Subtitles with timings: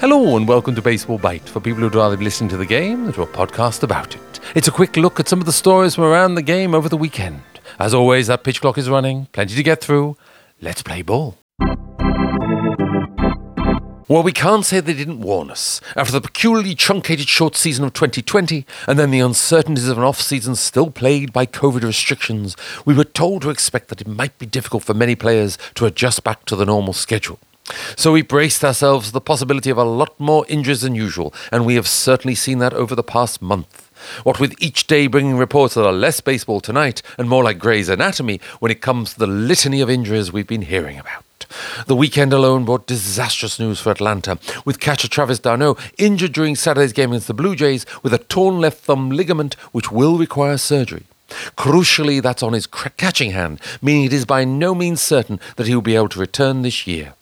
[0.00, 3.04] Hello and welcome to Baseball Bite for people who'd rather be listening to the game
[3.04, 4.40] than to a podcast about it.
[4.54, 6.96] It's a quick look at some of the stories from around the game over the
[6.96, 7.42] weekend.
[7.78, 10.16] As always, that pitch clock is running, plenty to get through.
[10.62, 11.36] Let's play ball.
[14.08, 15.82] Well, we can't say they didn't warn us.
[15.94, 20.18] After the peculiarly truncated short season of 2020, and then the uncertainties of an off
[20.18, 22.56] season still plagued by COVID restrictions,
[22.86, 26.24] we were told to expect that it might be difficult for many players to adjust
[26.24, 27.38] back to the normal schedule.
[27.96, 31.64] So we braced ourselves for the possibility of a lot more injuries than usual, and
[31.64, 33.90] we have certainly seen that over the past month.
[34.22, 37.88] What with each day bringing reports that are less baseball tonight and more like Grey's
[37.88, 41.24] Anatomy when it comes to the litany of injuries we've been hearing about.
[41.86, 46.92] The weekend alone brought disastrous news for Atlanta, with catcher Travis d'Arnaud injured during Saturday's
[46.92, 51.04] game against the Blue Jays with a torn left thumb ligament which will require surgery.
[51.56, 55.74] Crucially, that's on his catching hand, meaning it is by no means certain that he
[55.74, 57.14] will be able to return this year.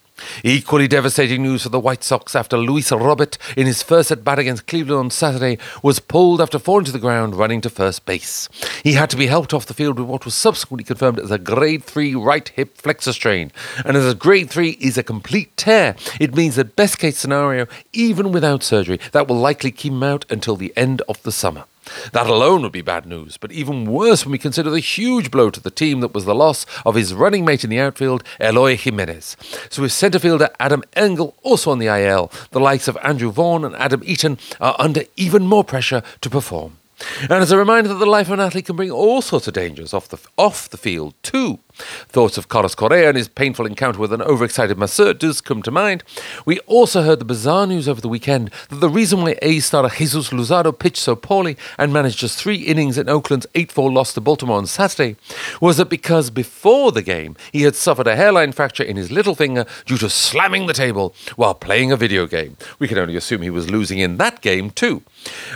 [0.44, 4.38] Equally devastating news for the White Sox after Luis Robert, in his first at bat
[4.38, 8.48] against Cleveland on Saturday, was pulled after falling to the ground running to first base.
[8.84, 11.38] He had to be helped off the field with what was subsequently confirmed as a
[11.38, 13.50] grade 3 right hip flexor strain.
[13.84, 17.66] And as a grade 3 is a complete tear, it means that best case scenario,
[17.92, 21.64] even without surgery, that will likely keep him out until the end of the summer.
[22.12, 25.50] That alone would be bad news, but even worse when we consider the huge blow
[25.50, 28.76] to the team that was the loss of his running mate in the outfield, Eloy
[28.76, 29.36] Jimenez.
[29.70, 32.30] So with centre fielder Adam Engel also on the IL.
[32.50, 36.78] The likes of Andrew Vaughn and Adam Eaton are under even more pressure to perform.
[37.22, 39.54] And as a reminder that the life of an athlete can bring all sorts of
[39.54, 41.60] dangers off the, off the field too.
[42.08, 45.70] Thoughts of Carlos Correa and his painful encounter with an overexcited masseur does come to
[45.70, 46.02] mind.
[46.44, 49.94] We also heard the bizarre news over the weekend that the reason why A's starter
[49.94, 54.20] Jesus Luzardo pitched so poorly and managed just three innings in Oakland's 8-4 loss to
[54.20, 55.16] Baltimore on Saturday
[55.60, 59.34] was that because before the game he had suffered a hairline fracture in his little
[59.34, 62.56] finger due to slamming the table while playing a video game.
[62.78, 65.02] We can only assume he was losing in that game too.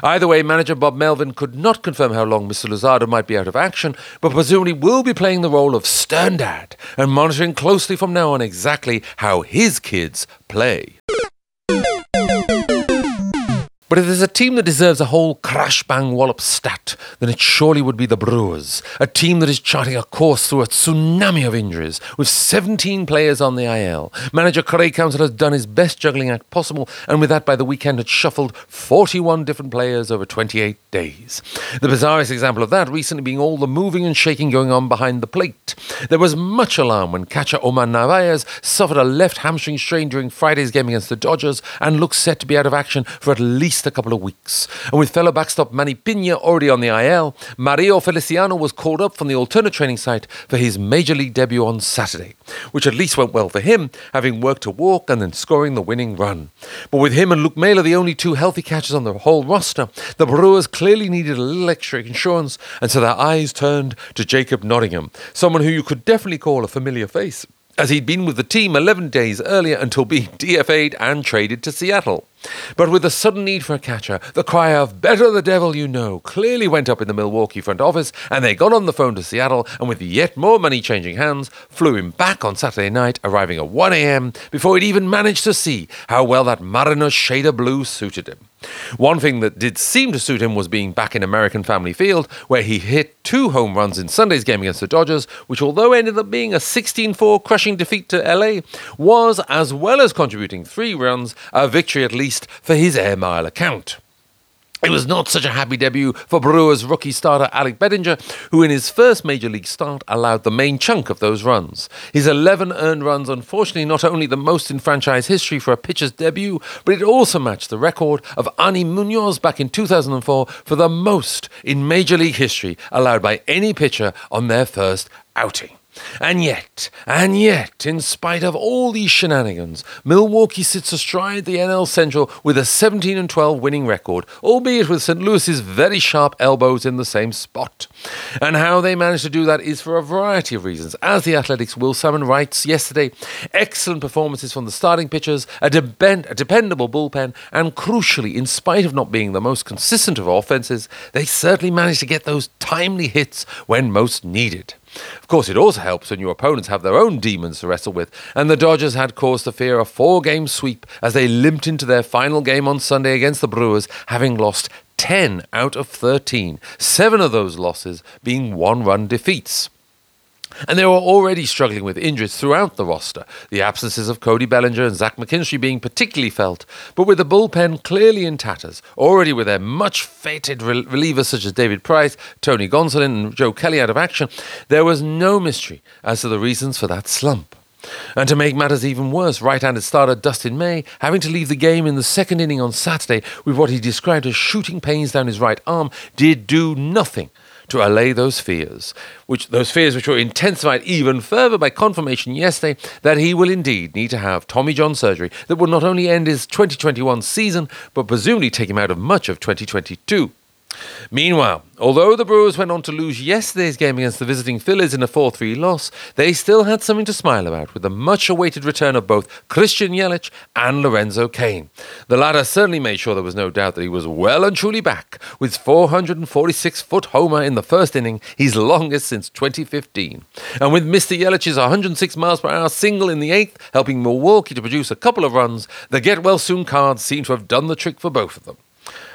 [0.02, 2.66] Either way, manager Bob Melvin could not confirm how long Mr.
[2.66, 6.36] Luzardo might be out of action, but presumably will be playing the role of stern
[6.36, 10.98] dad and monitoring closely from now on exactly how his kids play.
[13.92, 17.38] But if there's a team that deserves a whole crash bang wallop stat, then it
[17.38, 21.46] surely would be the Brewers, a team that is charting a course through a tsunami
[21.46, 24.10] of injuries, with 17 players on the IL.
[24.32, 27.66] Manager Craig Counsell has done his best juggling act possible, and with that by the
[27.66, 31.42] weekend had shuffled 41 different players over 28 days.
[31.82, 35.20] The bizarrest example of that recently being all the moving and shaking going on behind
[35.22, 35.74] the plate.
[36.08, 40.70] There was much alarm when catcher Omar Narvaez suffered a left hamstring strain during Friday's
[40.70, 43.81] game against the Dodgers and looks set to be out of action for at least
[43.82, 44.68] least a couple of weeks.
[44.92, 49.16] And with fellow backstop Manny Pina already on the IL, Mario Feliciano was called up
[49.16, 52.34] from the alternate training site for his major league debut on Saturday,
[52.70, 55.82] which at least went well for him, having worked to walk and then scoring the
[55.82, 56.50] winning run.
[56.90, 59.88] But with him and Luke Maile the only two healthy catchers on the whole roster,
[60.16, 64.62] the Brewers clearly needed a little extra insurance, and so their eyes turned to Jacob
[64.62, 67.46] Nottingham, someone who you could definitely call a familiar face
[67.78, 71.72] as he'd been with the team 11 days earlier until being DFA'd and traded to
[71.72, 72.28] Seattle.
[72.76, 75.86] But with the sudden need for a catcher, the cry of better the devil you
[75.86, 79.14] know clearly went up in the Milwaukee front office, and they got on the phone
[79.14, 83.20] to Seattle and, with yet more money changing hands, flew him back on Saturday night,
[83.24, 84.32] arriving at 1 a.m.
[84.50, 88.38] before he'd even managed to see how well that Mariners shade of blue suited him.
[88.96, 92.30] One thing that did seem to suit him was being back in American Family Field,
[92.46, 96.18] where he hit two home runs in Sunday's game against the Dodgers, which, although ended
[96.18, 98.60] up being a 16 4 crushing defeat to LA,
[98.96, 103.46] was, as well as contributing three runs, a victory at least for his air mile
[103.46, 103.98] account.
[104.84, 108.16] It was not such a happy debut for Brewers rookie starter Alec Bettinger,
[108.50, 111.88] who in his first major league start allowed the main chunk of those runs.
[112.12, 116.10] His 11 earned runs, unfortunately, not only the most in franchise history for a pitcher's
[116.10, 120.88] debut, but it also matched the record of Arnie Munoz back in 2004 for the
[120.88, 125.78] most in major league history allowed by any pitcher on their first outing.
[126.20, 131.86] And yet, and yet, in spite of all these shenanigans, Milwaukee sits astride the NL
[131.86, 135.20] Central with a 17 and 12 winning record, albeit with St.
[135.20, 137.86] Louis's very sharp elbows in the same spot.
[138.40, 140.94] And how they managed to do that is for a variety of reasons.
[141.02, 143.10] As the Athletic's Will Sammon writes yesterday,
[143.52, 148.86] excellent performances from the starting pitchers, a, depend- a dependable bullpen, and crucially, in spite
[148.86, 153.08] of not being the most consistent of offenses, they certainly managed to get those timely
[153.08, 154.74] hits when most needed.
[154.94, 158.10] Of course, it also helps when your opponents have their own demons to wrestle with,
[158.34, 161.86] and the Dodgers had cause to fear a four game sweep as they limped into
[161.86, 164.68] their final game on Sunday against the Brewers, having lost
[164.98, 169.68] 10 out of 13, seven of those losses being one run defeats.
[170.68, 174.84] And they were already struggling with injuries throughout the roster, the absences of Cody Bellinger
[174.84, 179.46] and Zach McKinstry being particularly felt, but with the bullpen clearly in tatters, already with
[179.46, 183.96] their much feted relievers such as David Price, Tony Gonsolin, and Joe Kelly out of
[183.96, 184.28] action,
[184.68, 187.56] there was no mystery as to the reasons for that slump.
[188.16, 191.56] And to make matters even worse, right handed starter Dustin May, having to leave the
[191.56, 195.26] game in the second inning on Saturday with what he described as shooting pains down
[195.26, 197.30] his right arm, did do nothing
[197.72, 198.94] to allay those fears,
[199.26, 203.94] which those fears which were intensified even further by confirmation yesterday that he will indeed
[203.94, 208.06] need to have Tommy John surgery that will not only end his 2021 season, but
[208.06, 210.30] presumably take him out of much of 2022.
[211.10, 215.02] Meanwhile, although the Brewers went on to lose yesterday's game against the visiting Phillies in
[215.02, 218.64] a 4 3 loss, they still had something to smile about with the much awaited
[218.64, 221.70] return of both Christian Yelich and Lorenzo Cain.
[222.08, 224.80] The latter certainly made sure there was no doubt that he was well and truly
[224.80, 230.24] back with 446 foot homer in the first inning, his longest since 2015.
[230.60, 231.18] And with Mr.
[231.18, 235.24] Yelich's 106 miles per hour single in the eighth, helping Milwaukee to produce a couple
[235.24, 238.36] of runs, the get well soon cards seem to have done the trick for both
[238.36, 238.56] of them.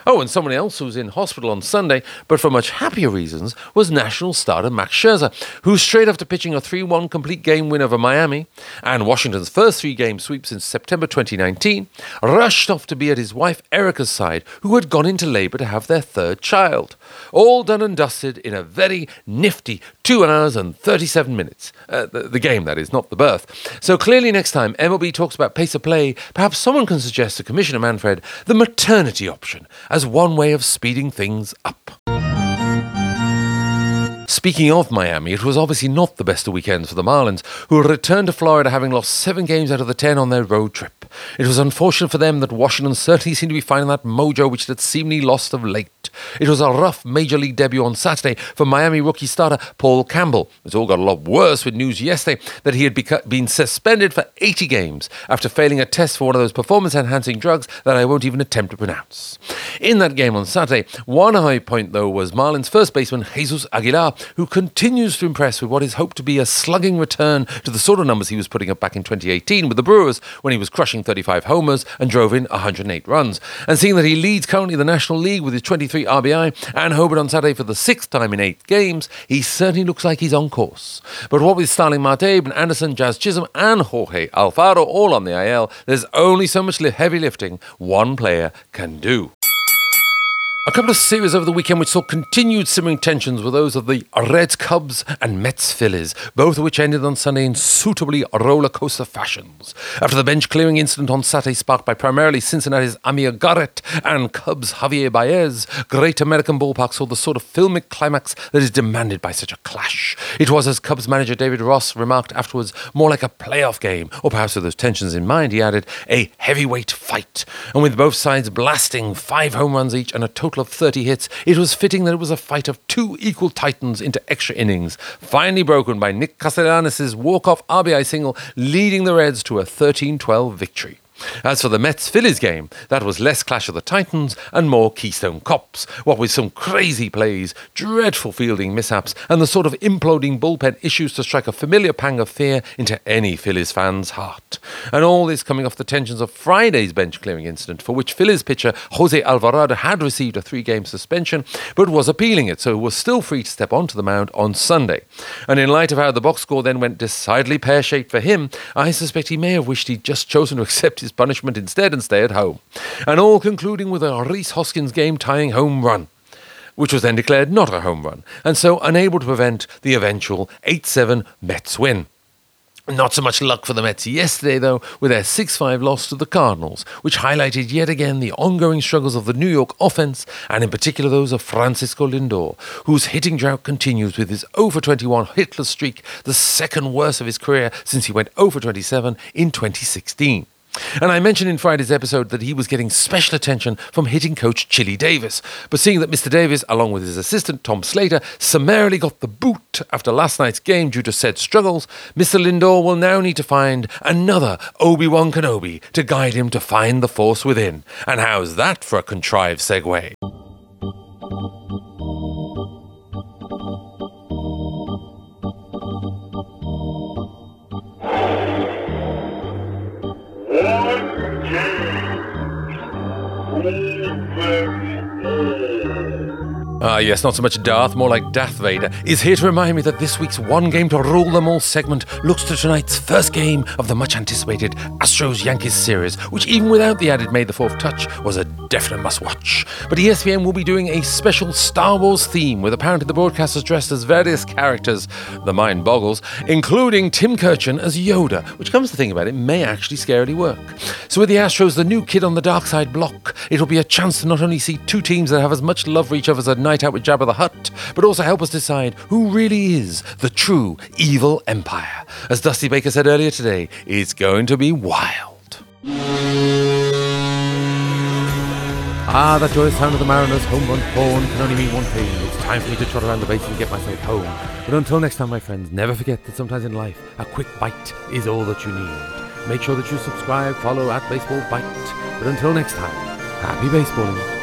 [0.10, 3.54] Oh, and someone else who was in hospital on Sunday, but for much happier reasons,
[3.76, 5.34] was national starter Max Scherzer,
[5.64, 8.48] who straight after pitching a 3 1 complete game win over Miami
[8.82, 11.88] and Washington's first three game sweep since September 2019,
[12.24, 15.66] rushed off to be at his wife Erica's side, who had gone into labour to
[15.66, 16.96] have their third child.
[17.34, 21.74] All done and dusted in a very nifty 2 hours and 37 minutes.
[21.90, 23.84] Uh, the, the game, that is, not the birth.
[23.84, 27.44] So clearly, next time MLB talks about pace of play, perhaps someone can suggest to
[27.44, 31.92] Commissioner Manfred the maternity option as one way of speeding things up.
[34.30, 37.84] Speaking of Miami, it was obviously not the best of weekends for the Marlins, who
[37.84, 41.06] returned to Florida having lost seven games out of the ten on their road trip.
[41.38, 44.64] It was unfortunate for them that Washington certainly seemed to be finding that mojo which
[44.64, 45.90] it had seemingly lost of late.
[46.40, 50.50] It was a rough major league debut on Saturday for Miami rookie starter Paul Campbell.
[50.66, 52.94] It's all got a lot worse with news yesterday that he had
[53.28, 57.40] been suspended for 80 games after failing a test for one of those performance enhancing
[57.40, 59.38] drugs that I won't even attempt to pronounce.
[59.80, 64.14] In that game on Saturday, one high point though was Marlins first baseman Jesus Aguilar,
[64.36, 67.80] who continues to impress with what is hoped to be a slugging return to the
[67.80, 70.58] sort of numbers he was putting up back in 2018 with the Brewers when he
[70.58, 73.40] was crushing 35 homers and drove in 108 runs.
[73.68, 77.20] And seeing that he leads currently the National League with his 23 RBI and homered
[77.20, 80.50] on Saturday for the sixth time in eight games, he certainly looks like he's on
[80.50, 81.02] course.
[81.30, 85.32] But what with Starling Marte, and Anderson, Jazz Chisholm, and Jorge Alfaro all on the
[85.32, 89.32] IL, there's only so much heavy lifting one player can do.
[90.68, 93.86] A couple of series over the weekend which saw continued simmering tensions were those of
[93.86, 98.68] the Reds Cubs and Mets Phillies, both of which ended on Sunday in suitably roller
[98.68, 99.74] coaster fashions.
[100.02, 104.74] After the bench clearing incident on Saturday sparked by primarily Cincinnati's Amir Garrett and Cubs'
[104.74, 109.32] Javier Baez, Great American Ballpark saw the sort of filmic climax that is demanded by
[109.32, 110.18] such a clash.
[110.38, 114.32] It was, as Cubs manager David Ross remarked afterwards, more like a playoff game, or
[114.32, 117.46] perhaps with those tensions in mind, he added, a heavyweight fight.
[117.74, 121.04] And with both sides blasting five home runs each and a total total of 30
[121.04, 124.56] hits, it was fitting that it was a fight of two equal titans into extra
[124.56, 130.56] innings, finally broken by Nick Castellanos' walk-off RBI single, leading the Reds to a 13-12
[130.56, 131.00] victory.
[131.44, 134.92] As for the Mets Phillies game, that was less Clash of the Titans and more
[134.92, 140.40] Keystone Cops, what with some crazy plays, dreadful fielding mishaps, and the sort of imploding
[140.40, 144.60] bullpen issues to strike a familiar pang of fear into any Phillies fan's heart.
[144.92, 148.44] And all this coming off the tensions of Friday's bench clearing incident, for which Phillies
[148.44, 151.46] pitcher Jose Alvarado had received a three game suspension,
[151.76, 155.02] but was appealing it, so was still free to step onto the mound on Sunday.
[155.48, 158.50] And in light of how the box score then went decidedly pear shaped for him,
[158.76, 161.94] I suspect he may have wished he'd just chosen to accept his his punishment instead
[161.94, 162.60] and stay at home.
[163.06, 166.08] And all concluding with a Rhys Hoskins game tying home run
[166.76, 170.48] which was then declared not a home run, and so unable to prevent the eventual
[170.64, 172.06] 8 7 Mets win.
[172.90, 176.16] Not so much luck for the Mets yesterday, though, with their 6 5 loss to
[176.16, 180.64] the Cardinals, which highlighted yet again the ongoing struggles of the New York offense, and
[180.64, 185.66] in particular those of Francisco Lindor, whose hitting drought continues with his over 21 hitless
[185.66, 190.46] streak, the second worst of his career since he went over 27 in 2016.
[191.02, 194.70] And I mentioned in Friday's episode that he was getting special attention from hitting coach
[194.70, 195.42] Chili Davis.
[195.70, 196.30] But seeing that Mr.
[196.30, 200.90] Davis, along with his assistant Tom Slater, summarily got the boot after last night's game
[200.90, 202.42] due to said struggles, Mr.
[202.44, 207.04] Lindor will now need to find another Obi Wan Kenobi to guide him to find
[207.04, 207.84] the Force within.
[208.06, 210.47] And how's that for a contrived segue?
[226.80, 229.82] Ah, yes, not so much Darth, more like Darth Vader, is here to remind me
[229.82, 233.66] that this week's One Game to Rule Them All segment looks to tonight's first game
[233.80, 237.78] of the much anticipated Astros Yankees series, which, even without the added May the Fourth
[237.80, 239.66] touch, was a definite must watch.
[239.90, 243.92] But ESPN will be doing a special Star Wars theme with apparently the broadcasters dressed
[243.92, 245.08] as various characters.
[245.46, 249.64] The mind boggles, including Tim Kurkjian as Yoda, which comes to think about it, may
[249.64, 250.60] actually scarily work.
[251.08, 253.84] So, with the Astros, the new kid on the dark side block, it'll be a
[253.84, 256.40] chance to not only see two teams that have as much love for each other
[256.40, 259.74] as a night out with Jabba the Hutt, but also help us decide who really
[259.74, 262.06] is the true evil empire.
[262.30, 265.60] As Dusty Baker said earlier today, it's going to be wild.
[269.10, 272.06] Ah, that joyous sound of the Mariners' home run horn can only mean one thing.
[272.28, 274.28] It's time for me to trot around the base and get myself home.
[274.66, 277.94] But until next time, my friends, never forget that sometimes in life, a quick bite
[278.12, 279.48] is all that you need.
[279.48, 281.64] Make sure that you subscribe, follow at Baseball Bite.
[282.20, 282.94] But until next time,
[283.40, 284.37] happy baseballing.